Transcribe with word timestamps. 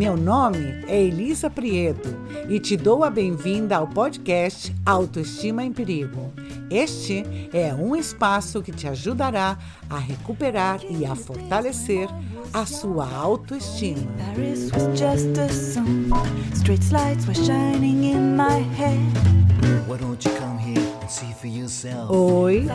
Meu 0.00 0.16
nome 0.16 0.82
é 0.88 0.98
Elisa 0.98 1.50
Prieto 1.50 2.08
e 2.48 2.58
te 2.58 2.74
dou 2.74 3.04
a 3.04 3.10
bem-vinda 3.10 3.76
ao 3.76 3.86
podcast 3.86 4.74
Autoestima 4.86 5.62
em 5.62 5.70
Perigo. 5.70 6.32
Este 6.70 7.22
é 7.52 7.74
um 7.74 7.94
espaço 7.94 8.62
que 8.62 8.72
te 8.72 8.88
ajudará 8.88 9.58
a 9.90 9.98
recuperar 9.98 10.80
e 10.88 11.04
a 11.04 11.14
fortalecer 11.14 12.08
a 12.50 12.64
sua 12.64 13.06
autoestima. 13.14 14.10
Oi, 22.08 22.66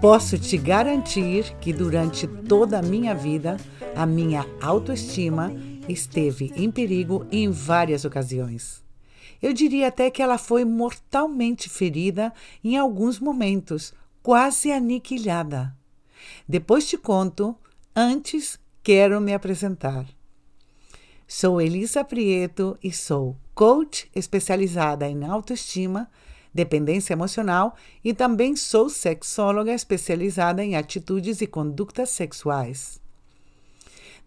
posso 0.00 0.38
te 0.38 0.56
garantir 0.56 1.54
que 1.60 1.74
durante 1.74 2.26
toda 2.26 2.78
a 2.78 2.82
minha 2.82 3.14
vida 3.14 3.58
a 3.94 4.06
minha 4.06 4.46
autoestima 4.62 5.52
esteve 5.90 6.52
em 6.56 6.70
perigo 6.70 7.26
em 7.30 7.50
várias 7.50 8.04
ocasiões. 8.04 8.82
Eu 9.42 9.52
diria 9.52 9.88
até 9.88 10.10
que 10.10 10.22
ela 10.22 10.36
foi 10.36 10.64
mortalmente 10.64 11.68
ferida 11.68 12.32
em 12.62 12.76
alguns 12.76 13.18
momentos, 13.18 13.94
quase 14.22 14.70
aniquilada. 14.70 15.74
Depois 16.48 16.86
te 16.86 16.98
conto, 16.98 17.56
antes 17.96 18.58
quero 18.82 19.20
me 19.20 19.32
apresentar. 19.32 20.06
Sou 21.26 21.60
Elisa 21.60 22.04
Prieto 22.04 22.76
e 22.82 22.92
sou 22.92 23.36
coach 23.54 24.10
especializada 24.14 25.08
em 25.08 25.24
autoestima, 25.24 26.10
dependência 26.52 27.12
emocional 27.12 27.76
e 28.02 28.12
também 28.12 28.56
sou 28.56 28.90
sexóloga 28.90 29.72
especializada 29.72 30.64
em 30.64 30.76
atitudes 30.76 31.40
e 31.40 31.46
condutas 31.46 32.10
sexuais. 32.10 32.99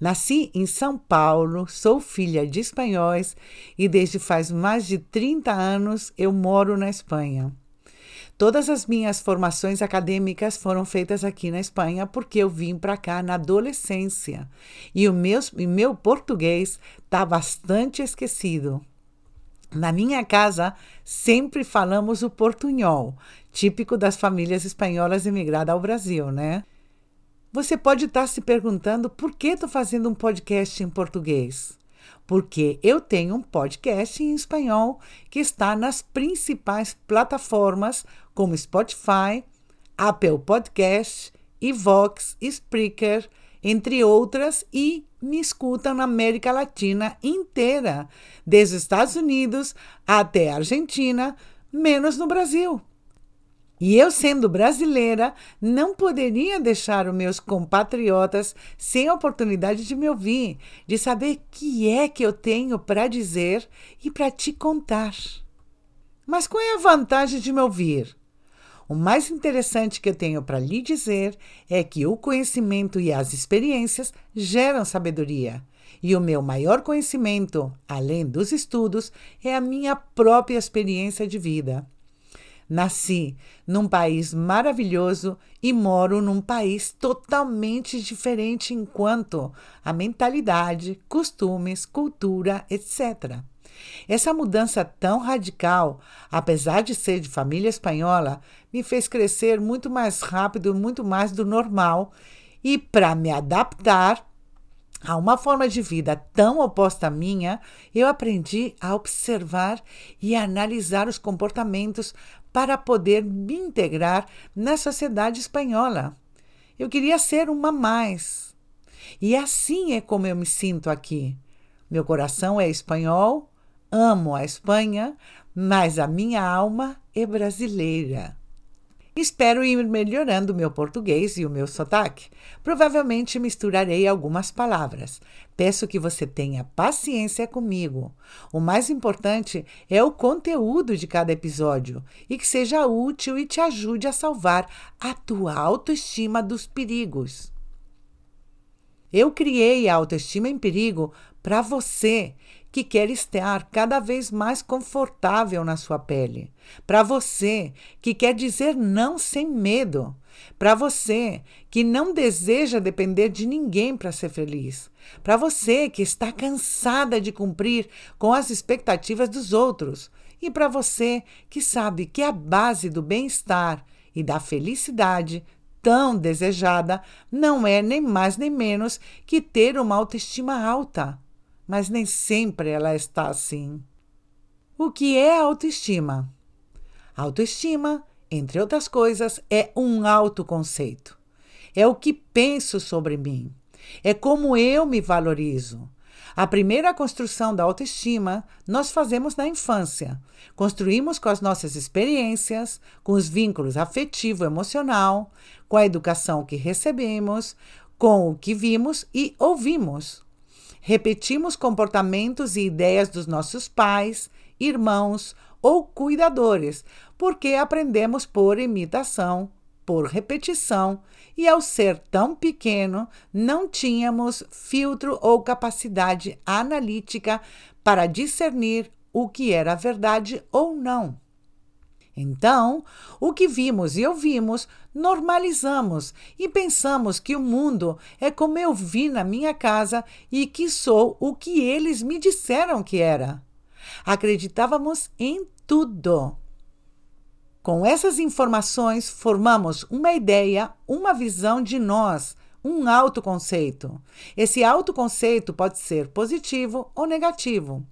Nasci 0.03 0.51
em 0.53 0.65
São 0.65 0.97
Paulo, 0.97 1.65
sou 1.65 2.01
filha 2.01 2.45
de 2.45 2.59
espanhóis 2.59 3.37
e 3.77 3.87
desde 3.87 4.19
faz 4.19 4.51
mais 4.51 4.85
de 4.85 4.97
30 4.97 5.49
anos 5.49 6.11
eu 6.17 6.29
moro 6.29 6.75
na 6.75 6.89
Espanha. 6.89 7.53
Todas 8.37 8.67
as 8.67 8.85
minhas 8.85 9.21
formações 9.21 9.81
acadêmicas 9.81 10.57
foram 10.57 10.83
feitas 10.83 11.23
aqui 11.23 11.49
na 11.49 11.61
Espanha 11.61 12.05
porque 12.05 12.39
eu 12.39 12.49
vim 12.49 12.77
para 12.77 12.97
cá 12.97 13.23
na 13.23 13.35
adolescência 13.35 14.45
e 14.93 15.07
o 15.07 15.13
meu, 15.13 15.39
o 15.39 15.67
meu 15.69 15.95
português 15.95 16.81
está 17.05 17.25
bastante 17.25 18.01
esquecido. 18.01 18.81
Na 19.73 19.93
minha 19.93 20.25
casa, 20.25 20.75
sempre 21.01 21.63
falamos 21.63 22.23
o 22.23 22.29
portunhol, 22.29 23.15
típico 23.53 23.97
das 23.97 24.17
famílias 24.17 24.65
espanholas 24.65 25.25
imigradas 25.25 25.71
ao 25.71 25.79
Brasil, 25.79 26.29
né? 26.29 26.65
Você 27.55 27.77
pode 27.77 28.05
estar 28.05 28.25
se 28.25 28.41
perguntando 28.41 29.07
por 29.07 29.35
que 29.35 29.49
estou 29.49 29.69
fazendo 29.69 30.09
um 30.09 30.15
podcast 30.15 30.81
em 30.81 30.89
português. 30.89 31.77
Porque 32.25 32.79
eu 32.81 32.99
tenho 32.99 33.35
um 33.35 33.43
podcast 33.43 34.23
em 34.23 34.33
espanhol 34.33 34.99
que 35.29 35.39
está 35.39 35.75
nas 35.75 36.01
principais 36.01 36.97
plataformas 37.05 38.07
como 38.33 38.57
Spotify, 38.57 39.43
Apple 39.95 40.39
Podcast, 40.43 41.31
Vox, 41.75 42.35
Spreaker, 42.41 43.29
entre 43.63 44.03
outras, 44.03 44.65
e 44.73 45.05
me 45.21 45.39
escutam 45.39 45.93
na 45.93 46.05
América 46.05 46.51
Latina 46.51 47.15
inteira, 47.21 48.09
desde 48.43 48.77
os 48.77 48.81
Estados 48.81 49.15
Unidos 49.15 49.75
até 50.07 50.49
a 50.49 50.55
Argentina, 50.55 51.35
menos 51.71 52.17
no 52.17 52.25
Brasil. 52.25 52.81
E 53.79 53.97
eu, 53.97 54.11
sendo 54.11 54.47
brasileira, 54.47 55.33
não 55.61 55.95
poderia 55.95 56.59
deixar 56.59 57.07
os 57.07 57.13
meus 57.13 57.39
compatriotas 57.39 58.55
sem 58.77 59.07
a 59.07 59.13
oportunidade 59.13 59.85
de 59.85 59.95
me 59.95 60.07
ouvir, 60.07 60.57
de 60.87 60.97
saber 60.97 61.35
o 61.35 61.41
que 61.51 61.89
é 61.89 62.07
que 62.07 62.23
eu 62.23 62.31
tenho 62.31 62.77
para 62.77 63.07
dizer 63.07 63.67
e 64.03 64.11
para 64.11 64.31
te 64.31 64.53
contar. 64.53 65.13
Mas 66.25 66.47
qual 66.47 66.63
é 66.63 66.75
a 66.75 66.79
vantagem 66.79 67.39
de 67.39 67.51
me 67.51 67.61
ouvir? 67.61 68.15
O 68.87 68.95
mais 68.95 69.31
interessante 69.31 69.99
que 69.99 70.09
eu 70.09 70.15
tenho 70.15 70.43
para 70.43 70.59
lhe 70.59 70.81
dizer 70.81 71.37
é 71.69 71.83
que 71.83 72.05
o 72.05 72.15
conhecimento 72.15 72.99
e 72.99 73.11
as 73.11 73.33
experiências 73.33 74.13
geram 74.35 74.85
sabedoria. 74.85 75.63
E 76.01 76.15
o 76.15 76.21
meu 76.21 76.41
maior 76.41 76.81
conhecimento, 76.81 77.73
além 77.87 78.25
dos 78.25 78.51
estudos, 78.51 79.11
é 79.43 79.55
a 79.55 79.61
minha 79.61 79.95
própria 79.95 80.57
experiência 80.57 81.25
de 81.25 81.39
vida. 81.39 81.87
Nasci 82.69 83.35
num 83.67 83.87
país 83.87 84.33
maravilhoso 84.33 85.37
e 85.61 85.71
moro 85.71 86.21
num 86.21 86.41
país 86.41 86.91
totalmente 86.91 88.01
diferente 88.01 88.73
enquanto 88.73 89.53
a 89.83 89.93
mentalidade, 89.93 90.99
costumes, 91.07 91.85
cultura, 91.85 92.65
etc. 92.69 93.43
Essa 94.07 94.33
mudança 94.33 94.83
tão 94.83 95.19
radical, 95.19 95.99
apesar 96.31 96.81
de 96.81 96.95
ser 96.95 97.19
de 97.19 97.29
família 97.29 97.69
espanhola, 97.69 98.41
me 98.71 98.83
fez 98.83 99.07
crescer 99.07 99.59
muito 99.59 99.89
mais 99.89 100.21
rápido, 100.21 100.73
muito 100.73 101.03
mais 101.03 101.31
do 101.31 101.45
normal, 101.45 102.11
e 102.63 102.77
para 102.77 103.13
me 103.15 103.31
adaptar 103.31 104.25
a 105.05 105.17
uma 105.17 105.37
forma 105.37 105.67
de 105.67 105.81
vida 105.81 106.15
tão 106.33 106.59
oposta 106.59 107.07
à 107.07 107.09
minha, 107.09 107.59
eu 107.93 108.07
aprendi 108.07 108.73
a 108.79 108.95
observar 108.95 109.81
e 110.21 110.35
analisar 110.35 111.07
os 111.07 111.17
comportamentos 111.17 112.13
para 112.51 112.77
poder 112.77 113.23
me 113.23 113.55
integrar 113.55 114.27
na 114.55 114.77
sociedade 114.77 115.39
espanhola. 115.39 116.15
Eu 116.77 116.89
queria 116.89 117.17
ser 117.17 117.49
uma 117.49 117.71
mais. 117.71 118.55
E 119.21 119.35
assim 119.35 119.93
é 119.93 120.01
como 120.01 120.27
eu 120.27 120.35
me 120.35 120.45
sinto 120.45 120.89
aqui. 120.89 121.37
Meu 121.89 122.05
coração 122.05 122.59
é 122.59 122.69
espanhol, 122.69 123.51
amo 123.91 124.33
a 124.33 124.43
Espanha, 124.43 125.15
mas 125.53 125.99
a 125.99 126.07
minha 126.07 126.43
alma 126.43 126.97
é 127.13 127.25
brasileira. 127.25 128.35
Espero 129.15 129.63
ir 129.63 129.87
melhorando 129.87 130.51
o 130.51 130.55
meu 130.55 130.71
português 130.71 131.37
e 131.37 131.45
o 131.45 131.49
meu 131.49 131.67
sotaque. 131.67 132.29
Provavelmente 132.63 133.37
misturarei 133.37 134.07
algumas 134.07 134.49
palavras. 134.49 135.21
Peço 135.55 135.87
que 135.87 135.99
você 135.99 136.25
tenha 136.25 136.63
paciência 136.75 137.47
comigo. 137.47 138.11
O 138.51 138.59
mais 138.59 138.89
importante 138.89 139.63
é 139.87 140.03
o 140.03 140.11
conteúdo 140.11 140.97
de 140.97 141.05
cada 141.05 141.31
episódio 141.31 142.03
e 142.27 142.39
que 142.39 142.47
seja 142.47 142.87
útil 142.87 143.37
e 143.37 143.45
te 143.45 143.61
ajude 143.61 144.07
a 144.07 144.11
salvar 144.11 144.67
a 144.99 145.13
tua 145.13 145.53
autoestima 145.53 146.41
dos 146.41 146.65
perigos. 146.65 147.53
Eu 149.13 149.29
criei 149.29 149.87
a 149.87 149.93
Autoestima 149.93 150.49
em 150.49 150.57
Perigo 150.57 151.13
para 151.43 151.61
você 151.61 152.33
que 152.73 152.83
quer 152.83 153.11
estar 153.11 153.69
cada 153.69 153.99
vez 153.99 154.31
mais 154.31 154.63
confortável 154.63 155.63
na 155.63 155.77
sua 155.77 155.99
pele. 155.99 156.51
Para 156.87 157.03
você 157.03 157.71
que 158.01 158.15
quer 158.15 158.33
dizer 158.33 158.75
não 158.75 159.19
sem 159.19 159.47
medo. 159.47 160.15
Para 160.57 160.73
você 160.73 161.43
que 161.69 161.83
não 161.83 162.15
deseja 162.15 162.79
depender 162.79 163.29
de 163.29 163.45
ninguém 163.45 163.95
para 163.95 164.11
ser 164.11 164.29
feliz. 164.29 164.89
Para 165.21 165.37
você 165.37 165.87
que 165.87 166.01
está 166.01 166.31
cansada 166.31 167.21
de 167.21 167.31
cumprir 167.31 167.87
com 168.17 168.33
as 168.33 168.49
expectativas 168.49 169.29
dos 169.29 169.53
outros. 169.53 170.09
E 170.41 170.49
para 170.49 170.67
você 170.67 171.21
que 171.51 171.61
sabe 171.61 172.07
que 172.07 172.23
a 172.23 172.31
base 172.31 172.89
do 172.89 173.03
bem-estar 173.03 173.85
e 174.15 174.23
da 174.23 174.39
felicidade 174.39 175.45
tão 175.79 176.17
desejada 176.17 177.03
não 177.31 177.67
é 177.67 177.83
nem 177.83 178.01
mais 178.01 178.35
nem 178.35 178.49
menos 178.49 178.99
que 179.27 179.39
ter 179.39 179.77
uma 179.77 179.95
autoestima 179.95 180.65
alta 180.65 181.21
mas 181.67 181.89
nem 181.89 182.05
sempre 182.05 182.69
ela 182.69 182.95
está 182.95 183.27
assim. 183.27 183.81
O 184.77 184.91
que 184.91 185.17
é 185.17 185.39
autoestima? 185.39 186.31
Autoestima, 187.15 188.03
entre 188.29 188.59
outras 188.59 188.87
coisas, 188.87 189.39
é 189.49 189.71
um 189.75 190.05
autoconceito. 190.05 191.17
É 191.75 191.85
o 191.87 191.95
que 191.95 192.13
penso 192.13 192.79
sobre 192.79 193.17
mim. 193.17 193.53
É 194.03 194.13
como 194.13 194.57
eu 194.57 194.85
me 194.85 195.01
valorizo. 195.01 195.89
A 196.35 196.47
primeira 196.47 196.93
construção 196.93 197.55
da 197.55 197.63
autoestima 197.63 198.43
nós 198.67 198.91
fazemos 198.91 199.35
na 199.35 199.47
infância. 199.47 200.19
Construímos 200.55 201.19
com 201.19 201.29
as 201.29 201.41
nossas 201.41 201.75
experiências, 201.75 202.81
com 203.03 203.11
os 203.13 203.29
vínculos 203.29 203.77
afetivo, 203.77 204.43
emocional, 204.43 205.31
com 205.69 205.77
a 205.77 205.85
educação 205.85 206.43
que 206.43 206.55
recebemos, 206.55 207.55
com 207.97 208.31
o 208.31 208.35
que 208.35 208.55
vimos 208.55 209.05
e 209.13 209.35
ouvimos. 209.37 210.23
Repetimos 210.85 211.55
comportamentos 211.55 212.57
e 212.57 212.65
ideias 212.65 213.07
dos 213.07 213.25
nossos 213.25 213.69
pais, 213.69 214.29
irmãos 214.59 215.33
ou 215.61 215.85
cuidadores, 215.85 216.83
porque 217.17 217.53
aprendemos 217.53 218.25
por 218.25 218.59
imitação, 218.59 219.49
por 219.85 220.07
repetição, 220.07 221.01
e 221.37 221.47
ao 221.47 221.61
ser 221.61 221.97
tão 222.11 222.35
pequeno, 222.35 223.07
não 223.31 223.65
tínhamos 223.65 224.43
filtro 224.51 225.17
ou 225.21 225.41
capacidade 225.41 226.37
analítica 226.45 227.39
para 227.81 228.05
discernir 228.05 228.91
o 229.13 229.29
que 229.29 229.53
era 229.53 229.75
verdade 229.75 230.43
ou 230.51 230.75
não. 230.75 231.17
Então, 232.15 232.83
o 233.19 233.33
que 233.33 233.47
vimos 233.47 233.97
e 233.97 234.05
ouvimos, 234.05 234.67
normalizamos 234.93 236.13
e 236.37 236.47
pensamos 236.47 237.19
que 237.19 237.35
o 237.35 237.39
mundo 237.39 237.97
é 238.21 238.29
como 238.29 238.57
eu 238.59 238.73
vi 238.73 239.09
na 239.09 239.23
minha 239.23 239.53
casa 239.53 240.05
e 240.31 240.45
que 240.45 240.69
sou 240.69 241.17
o 241.19 241.35
que 241.35 241.61
eles 241.61 242.03
me 242.03 242.19
disseram 242.19 242.83
que 242.83 242.99
era. 242.99 243.41
Acreditávamos 244.05 245.09
em 245.17 245.47
tudo. 245.65 246.37
Com 247.63 247.85
essas 247.85 248.19
informações, 248.19 249.09
formamos 249.09 249.83
uma 249.89 250.13
ideia, 250.13 250.71
uma 250.87 251.13
visão 251.13 251.61
de 251.61 251.79
nós, 251.79 252.35
um 252.63 252.87
autoconceito. 252.87 254.01
Esse 254.37 254.63
autoconceito 254.63 255.53
pode 255.53 255.79
ser 255.79 256.09
positivo 256.09 256.91
ou 256.93 257.07
negativo. 257.07 257.85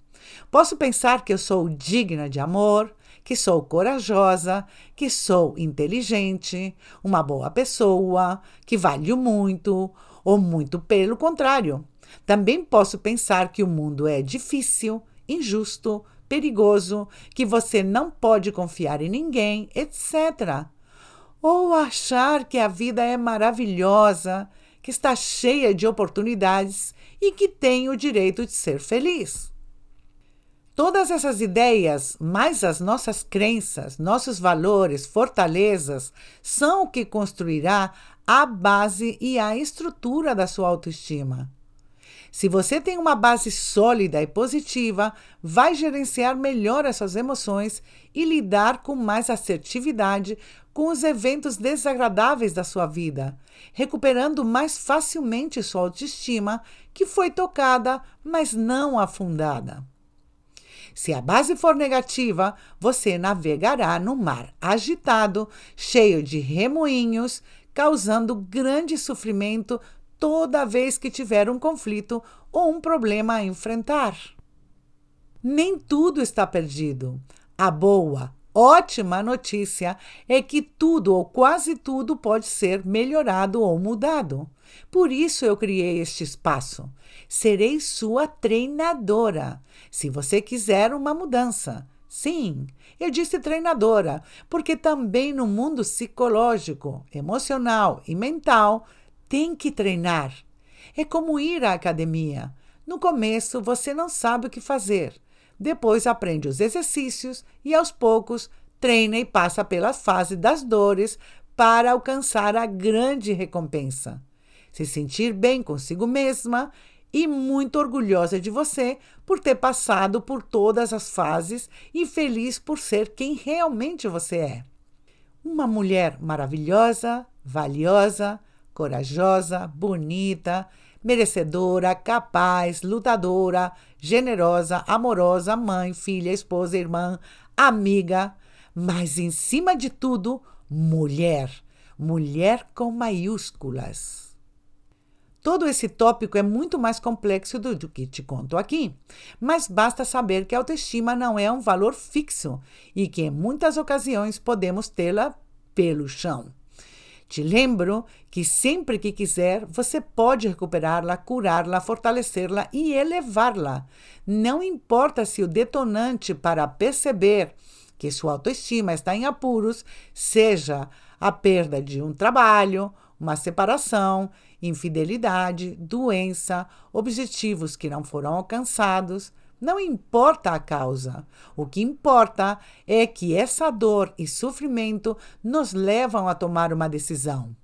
Posso 0.49 0.75
pensar 0.77 1.23
que 1.23 1.33
eu 1.33 1.37
sou 1.37 1.69
digna 1.69 2.29
de 2.29 2.39
amor, 2.39 2.93
que 3.23 3.35
sou 3.35 3.61
corajosa, 3.63 4.65
que 4.95 5.09
sou 5.09 5.55
inteligente, 5.57 6.75
uma 7.03 7.21
boa 7.21 7.49
pessoa, 7.51 8.41
que 8.65 8.77
valho 8.77 9.15
muito, 9.15 9.91
ou 10.23 10.37
muito 10.37 10.79
pelo 10.79 11.15
contrário. 11.15 11.85
Também 12.25 12.63
posso 12.63 12.97
pensar 12.97 13.51
que 13.51 13.63
o 13.63 13.67
mundo 13.67 14.07
é 14.07 14.21
difícil, 14.21 15.01
injusto, 15.27 16.03
perigoso, 16.27 17.07
que 17.33 17.45
você 17.45 17.83
não 17.83 18.09
pode 18.09 18.51
confiar 18.51 19.01
em 19.01 19.09
ninguém, 19.09 19.69
etc. 19.75 20.65
Ou 21.41 21.73
achar 21.73 22.45
que 22.45 22.57
a 22.57 22.67
vida 22.67 23.03
é 23.03 23.17
maravilhosa, 23.17 24.49
que 24.81 24.91
está 24.91 25.15
cheia 25.15 25.73
de 25.73 25.85
oportunidades 25.85 26.93
e 27.21 27.31
que 27.31 27.47
tem 27.47 27.89
o 27.89 27.95
direito 27.95 28.45
de 28.45 28.51
ser 28.51 28.79
feliz. 28.79 29.50
Todas 30.83 31.11
essas 31.11 31.41
ideias, 31.41 32.17
mais 32.19 32.63
as 32.63 32.79
nossas 32.79 33.21
crenças, 33.21 33.99
nossos 33.99 34.39
valores, 34.39 35.05
fortalezas, 35.05 36.11
são 36.41 36.81
o 36.81 36.87
que 36.87 37.05
construirá 37.05 37.93
a 38.25 38.47
base 38.47 39.15
e 39.21 39.37
a 39.37 39.55
estrutura 39.55 40.33
da 40.33 40.47
sua 40.47 40.67
autoestima. 40.67 41.47
Se 42.31 42.49
você 42.49 42.81
tem 42.81 42.97
uma 42.97 43.13
base 43.13 43.51
sólida 43.51 44.23
e 44.23 44.25
positiva, 44.25 45.13
vai 45.39 45.75
gerenciar 45.75 46.35
melhor 46.35 46.83
as 46.87 46.95
suas 46.95 47.15
emoções 47.15 47.83
e 48.11 48.25
lidar 48.25 48.79
com 48.81 48.95
mais 48.95 49.29
assertividade 49.29 50.35
com 50.73 50.87
os 50.87 51.03
eventos 51.03 51.57
desagradáveis 51.57 52.53
da 52.53 52.63
sua 52.63 52.87
vida, 52.87 53.37
recuperando 53.71 54.43
mais 54.43 54.79
facilmente 54.79 55.61
sua 55.61 55.81
autoestima, 55.81 56.59
que 56.91 57.05
foi 57.05 57.29
tocada, 57.29 58.01
mas 58.23 58.51
não 58.51 58.97
afundada. 58.97 59.90
Se 60.93 61.13
a 61.13 61.21
base 61.21 61.55
for 61.55 61.75
negativa, 61.75 62.55
você 62.79 63.17
navegará 63.17 63.97
no 63.99 64.15
mar 64.15 64.53
agitado, 64.61 65.47
cheio 65.75 66.21
de 66.21 66.39
remoinhos, 66.39 67.41
causando 67.73 68.35
grande 68.35 68.97
sofrimento 68.97 69.79
toda 70.19 70.65
vez 70.65 70.97
que 70.97 71.09
tiver 71.09 71.49
um 71.49 71.57
conflito 71.57 72.21
ou 72.51 72.69
um 72.69 72.81
problema 72.81 73.35
a 73.35 73.43
enfrentar. 73.43 74.15
Nem 75.41 75.79
tudo 75.79 76.21
está 76.21 76.45
perdido. 76.45 77.19
A 77.57 77.71
boa, 77.71 78.31
ótima 78.53 79.23
notícia 79.23 79.97
é 80.27 80.41
que 80.41 80.61
tudo 80.61 81.15
ou 81.15 81.25
quase 81.25 81.75
tudo 81.75 82.15
pode 82.15 82.45
ser 82.45 82.85
melhorado 82.85 83.61
ou 83.61 83.79
mudado. 83.79 84.47
Por 84.89 85.11
isso 85.11 85.45
eu 85.45 85.55
criei 85.55 85.99
este 85.99 86.23
espaço. 86.23 86.91
Serei 87.27 87.79
sua 87.79 88.27
treinadora. 88.27 89.61
Se 89.89 90.09
você 90.09 90.41
quiser 90.41 90.93
uma 90.93 91.13
mudança. 91.13 91.87
Sim, 92.07 92.67
eu 92.99 93.09
disse 93.09 93.39
treinadora, 93.39 94.21
porque 94.49 94.75
também 94.75 95.31
no 95.31 95.47
mundo 95.47 95.81
psicológico, 95.81 97.05
emocional 97.13 98.03
e 98.05 98.13
mental 98.13 98.85
tem 99.29 99.55
que 99.55 99.71
treinar. 99.71 100.33
É 100.95 101.05
como 101.05 101.39
ir 101.39 101.63
à 101.63 101.71
academia. 101.71 102.53
No 102.85 102.99
começo 102.99 103.61
você 103.61 103.93
não 103.93 104.09
sabe 104.09 104.47
o 104.47 104.49
que 104.49 104.59
fazer. 104.59 105.13
Depois 105.57 106.05
aprende 106.05 106.49
os 106.49 106.59
exercícios 106.59 107.45
e 107.63 107.73
aos 107.73 107.91
poucos 107.91 108.49
treina 108.79 109.17
e 109.17 109.23
passa 109.23 109.63
pela 109.63 109.93
fase 109.93 110.35
das 110.35 110.63
dores 110.63 111.17
para 111.55 111.91
alcançar 111.91 112.57
a 112.57 112.65
grande 112.65 113.31
recompensa. 113.31 114.21
Se 114.71 114.85
sentir 114.85 115.33
bem 115.33 115.61
consigo 115.61 116.07
mesma 116.07 116.71
e 117.13 117.27
muito 117.27 117.77
orgulhosa 117.77 118.39
de 118.39 118.49
você 118.49 118.97
por 119.25 119.39
ter 119.39 119.55
passado 119.55 120.21
por 120.21 120.41
todas 120.41 120.93
as 120.93 121.09
fases 121.09 121.69
e 121.93 122.05
feliz 122.05 122.57
por 122.57 122.79
ser 122.79 123.09
quem 123.09 123.35
realmente 123.35 124.07
você 124.07 124.37
é. 124.37 124.65
Uma 125.43 125.67
mulher 125.67 126.17
maravilhosa, 126.21 127.25
valiosa, 127.43 128.39
corajosa, 128.73 129.67
bonita, 129.67 130.67
merecedora, 131.03 131.93
capaz, 131.95 132.81
lutadora, 132.81 133.71
generosa, 133.97 134.83
amorosa, 134.87 135.55
mãe, 135.55 135.93
filha, 135.93 136.31
esposa, 136.31 136.77
irmã, 136.77 137.19
amiga, 137.57 138.35
mas 138.73 139.17
em 139.17 139.31
cima 139.31 139.75
de 139.75 139.89
tudo, 139.89 140.41
mulher. 140.69 141.51
Mulher 141.97 142.67
com 142.73 142.91
maiúsculas. 142.91 144.30
Todo 145.41 145.67
esse 145.67 145.89
tópico 145.89 146.37
é 146.37 146.43
muito 146.43 146.77
mais 146.77 146.99
complexo 146.99 147.57
do, 147.57 147.75
do, 147.75 147.89
que 147.89 148.05
te 148.05 148.21
conto 148.21 148.57
aqui, 148.57 148.93
mas 149.39 149.67
basta 149.67 150.05
saber 150.05 150.45
que 150.45 150.53
a 150.53 150.59
autoestima 150.59 151.15
não 151.15 151.39
é 151.39 151.51
um 151.51 151.59
valor 151.59 151.95
fixo 151.95 152.61
e 152.95 153.07
que 153.07 153.23
em 153.23 153.31
muitas 153.31 153.75
ocasiões 153.75 154.37
podemos 154.37 154.87
tê-la 154.87 155.33
pelo 155.73 156.07
chão. 156.07 156.53
Te 157.27 157.41
lembro 157.41 158.05
que 158.29 158.43
sempre 158.43 158.99
que 158.99 159.11
quiser, 159.11 159.65
você 159.65 159.99
pode 160.01 160.47
recuperá-la, 160.47 161.15
curá-la, 161.17 161.79
fortalecê-la 161.79 162.67
e 162.73 162.93
elevá-la. 162.93 163.85
Não 164.27 164.61
importa 164.61 165.25
se 165.25 165.41
o 165.41 165.47
detonante 165.47 166.35
para 166.35 166.67
perceber 166.67 167.55
que 167.97 168.11
sua 168.11 168.33
autoestima 168.33 168.93
está 168.93 169.15
em 169.15 169.25
apuros 169.25 169.85
seja 170.13 170.89
a 171.19 171.31
perda 171.31 171.81
de 171.81 172.01
um 172.01 172.11
trabalho, 172.11 172.93
uma 173.21 173.35
separação, 173.35 174.31
infidelidade, 174.59 175.75
doença, 175.75 176.67
objetivos 176.91 177.75
que 177.75 177.87
não 177.87 178.03
foram 178.03 178.33
alcançados, 178.33 179.31
não 179.59 179.79
importa 179.79 180.49
a 180.49 180.59
causa. 180.59 181.27
O 181.55 181.67
que 181.67 181.81
importa 181.81 182.57
é 182.87 183.05
que 183.05 183.35
essa 183.35 183.69
dor 183.69 184.11
e 184.17 184.27
sofrimento 184.27 185.15
nos 185.43 185.71
levam 185.71 186.27
a 186.27 186.33
tomar 186.33 186.73
uma 186.73 186.89
decisão. 186.89 187.55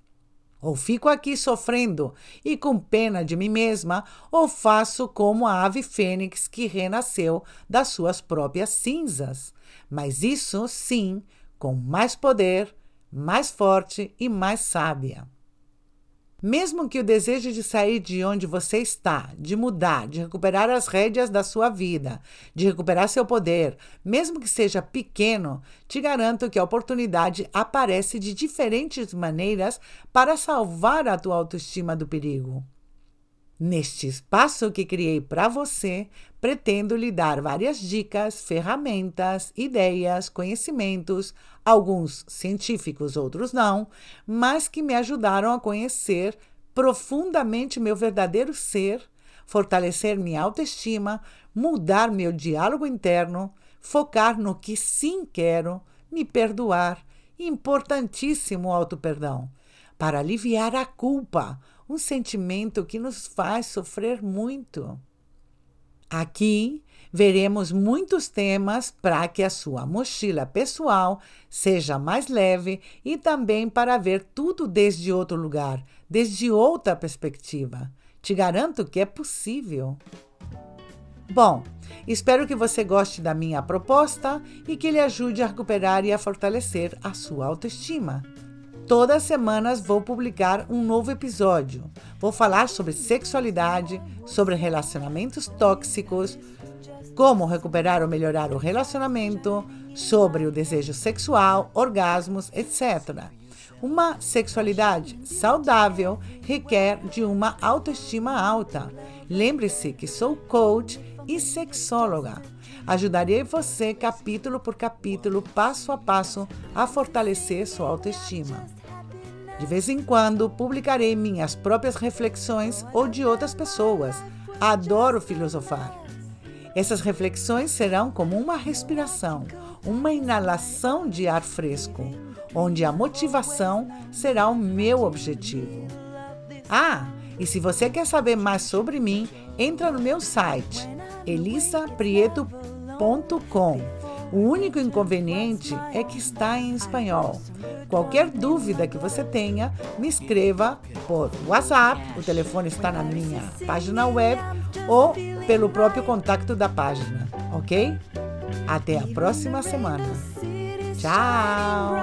Ou 0.60 0.76
fico 0.76 1.08
aqui 1.08 1.36
sofrendo 1.36 2.14
e 2.44 2.56
com 2.56 2.78
pena 2.78 3.24
de 3.24 3.34
mim 3.34 3.48
mesma, 3.48 4.04
ou 4.30 4.46
faço 4.46 5.08
como 5.08 5.44
a 5.44 5.64
ave 5.64 5.82
fênix 5.82 6.46
que 6.46 6.68
renasceu 6.68 7.42
das 7.68 7.88
suas 7.88 8.20
próprias 8.20 8.70
cinzas. 8.70 9.52
Mas 9.90 10.22
isso, 10.22 10.68
sim, 10.68 11.22
com 11.58 11.74
mais 11.74 12.14
poder, 12.14 12.74
mais 13.10 13.50
forte 13.50 14.14
e 14.20 14.28
mais 14.28 14.60
sábia. 14.60 15.26
Mesmo 16.40 16.88
que 16.88 17.00
o 17.00 17.04
desejo 17.04 17.52
de 17.52 17.64
sair 17.64 17.98
de 17.98 18.24
onde 18.24 18.46
você 18.46 18.78
está, 18.78 19.32
de 19.36 19.56
mudar, 19.56 20.06
de 20.06 20.20
recuperar 20.20 20.70
as 20.70 20.86
rédeas 20.86 21.28
da 21.28 21.42
sua 21.42 21.68
vida, 21.68 22.20
de 22.54 22.64
recuperar 22.64 23.08
seu 23.08 23.26
poder, 23.26 23.76
mesmo 24.04 24.38
que 24.38 24.48
seja 24.48 24.80
pequeno, 24.80 25.60
te 25.88 26.00
garanto 26.00 26.48
que 26.48 26.56
a 26.56 26.62
oportunidade 26.62 27.50
aparece 27.52 28.20
de 28.20 28.32
diferentes 28.34 29.12
maneiras 29.12 29.80
para 30.12 30.36
salvar 30.36 31.08
a 31.08 31.18
tua 31.18 31.34
autoestima 31.34 31.96
do 31.96 32.06
perigo. 32.06 32.64
Neste 33.60 34.06
espaço 34.06 34.70
que 34.70 34.84
criei 34.84 35.20
para 35.20 35.48
você, 35.48 36.06
pretendo 36.40 36.94
lhe 36.94 37.10
dar 37.10 37.40
várias 37.40 37.80
dicas, 37.80 38.44
ferramentas, 38.44 39.52
ideias, 39.56 40.28
conhecimentos, 40.28 41.34
alguns 41.64 42.24
científicos, 42.28 43.16
outros 43.16 43.52
não, 43.52 43.88
mas 44.24 44.68
que 44.68 44.80
me 44.80 44.94
ajudaram 44.94 45.52
a 45.52 45.58
conhecer 45.58 46.38
profundamente 46.72 47.80
meu 47.80 47.96
verdadeiro 47.96 48.54
ser, 48.54 49.02
fortalecer 49.44 50.16
minha 50.16 50.40
autoestima, 50.40 51.20
mudar 51.52 52.12
meu 52.12 52.30
diálogo 52.30 52.86
interno, 52.86 53.52
focar 53.80 54.38
no 54.38 54.54
que 54.54 54.76
sim 54.76 55.26
quero, 55.26 55.82
me 56.12 56.24
perdoar, 56.24 57.04
importantíssimo 57.36 58.72
auto-perdão, 58.72 59.50
para 59.98 60.20
aliviar 60.20 60.76
a 60.76 60.86
culpa 60.86 61.58
um 61.88 61.96
sentimento 61.96 62.84
que 62.84 62.98
nos 62.98 63.26
faz 63.26 63.66
sofrer 63.66 64.22
muito. 64.22 64.98
Aqui 66.10 66.82
veremos 67.12 67.72
muitos 67.72 68.28
temas 68.28 68.90
para 68.90 69.26
que 69.28 69.42
a 69.42 69.50
sua 69.50 69.86
mochila 69.86 70.44
pessoal 70.44 71.20
seja 71.48 71.98
mais 71.98 72.28
leve 72.28 72.80
e 73.04 73.16
também 73.16 73.68
para 73.68 73.96
ver 73.96 74.24
tudo 74.34 74.66
desde 74.66 75.12
outro 75.12 75.36
lugar, 75.36 75.84
desde 76.08 76.50
outra 76.50 76.94
perspectiva. 76.94 77.90
Te 78.20 78.34
garanto 78.34 78.84
que 78.84 79.00
é 79.00 79.06
possível. 79.06 79.96
Bom, 81.30 81.62
espero 82.06 82.46
que 82.46 82.54
você 82.54 82.82
goste 82.82 83.20
da 83.20 83.34
minha 83.34 83.62
proposta 83.62 84.42
e 84.66 84.76
que 84.76 84.86
ele 84.86 84.98
ajude 84.98 85.42
a 85.42 85.46
recuperar 85.46 86.04
e 86.04 86.12
a 86.12 86.18
fortalecer 86.18 86.98
a 87.02 87.12
sua 87.12 87.46
autoestima. 87.46 88.22
Todas 88.88 89.16
as 89.16 89.22
semanas 89.24 89.80
vou 89.80 90.00
publicar 90.00 90.64
um 90.70 90.82
novo 90.82 91.10
episódio. 91.10 91.84
Vou 92.18 92.32
falar 92.32 92.70
sobre 92.70 92.94
sexualidade, 92.94 94.00
sobre 94.24 94.54
relacionamentos 94.54 95.46
tóxicos, 95.46 96.38
como 97.14 97.44
recuperar 97.44 98.00
ou 98.00 98.08
melhorar 98.08 98.50
o 98.50 98.56
relacionamento, 98.56 99.62
sobre 99.94 100.46
o 100.46 100.50
desejo 100.50 100.94
sexual, 100.94 101.70
orgasmos, 101.74 102.50
etc. 102.54 103.26
Uma 103.82 104.18
sexualidade 104.20 105.20
saudável 105.22 106.18
requer 106.40 106.98
de 107.10 107.22
uma 107.22 107.58
autoestima 107.60 108.40
alta. 108.40 108.90
Lembre-se 109.28 109.92
que 109.92 110.06
sou 110.06 110.34
coach 110.34 110.98
e 111.28 111.38
sexóloga. 111.38 112.40
Ajudarei 112.86 113.44
você 113.44 113.92
capítulo 113.92 114.58
por 114.58 114.76
capítulo, 114.76 115.42
passo 115.42 115.92
a 115.92 115.98
passo, 115.98 116.48
a 116.74 116.86
fortalecer 116.86 117.66
sua 117.66 117.86
autoestima. 117.86 118.77
De 119.58 119.66
vez 119.66 119.88
em 119.88 120.02
quando 120.02 120.48
publicarei 120.48 121.16
minhas 121.16 121.54
próprias 121.54 121.96
reflexões 121.96 122.86
ou 122.92 123.08
de 123.08 123.24
outras 123.24 123.54
pessoas. 123.54 124.22
Adoro 124.60 125.20
filosofar. 125.20 125.92
Essas 126.74 127.00
reflexões 127.00 127.70
serão 127.70 128.10
como 128.10 128.38
uma 128.38 128.56
respiração, 128.56 129.44
uma 129.84 130.12
inalação 130.12 131.08
de 131.08 131.26
ar 131.26 131.42
fresco, 131.42 132.04
onde 132.54 132.84
a 132.84 132.92
motivação 132.92 133.88
será 134.12 134.48
o 134.48 134.54
meu 134.54 135.02
objetivo. 135.02 135.86
Ah, 136.68 137.08
e 137.38 137.46
se 137.46 137.58
você 137.58 137.88
quer 137.88 138.06
saber 138.06 138.36
mais 138.36 138.62
sobre 138.62 139.00
mim, 139.00 139.26
entra 139.58 139.90
no 139.90 140.00
meu 140.00 140.20
site 140.20 140.86
elisaprieto.com. 141.26 143.97
O 144.32 144.38
único 144.38 144.78
inconveniente 144.78 145.74
é 145.92 146.04
que 146.04 146.18
está 146.18 146.58
em 146.58 146.74
espanhol. 146.74 147.40
Qualquer 147.88 148.30
dúvida 148.30 148.86
que 148.86 148.98
você 148.98 149.24
tenha, 149.24 149.72
me 149.98 150.08
escreva 150.08 150.78
por 151.06 151.30
WhatsApp, 151.46 152.00
o 152.18 152.22
telefone 152.22 152.68
está 152.68 152.92
na 152.92 153.02
minha 153.02 153.42
página 153.66 154.06
web, 154.06 154.40
ou 154.86 155.14
pelo 155.46 155.70
próprio 155.70 156.02
contato 156.02 156.54
da 156.54 156.68
página, 156.68 157.26
ok? 157.52 157.96
Até 158.66 158.98
a 158.98 159.06
próxima 159.06 159.62
semana. 159.62 160.04
Tchau! 160.98 161.96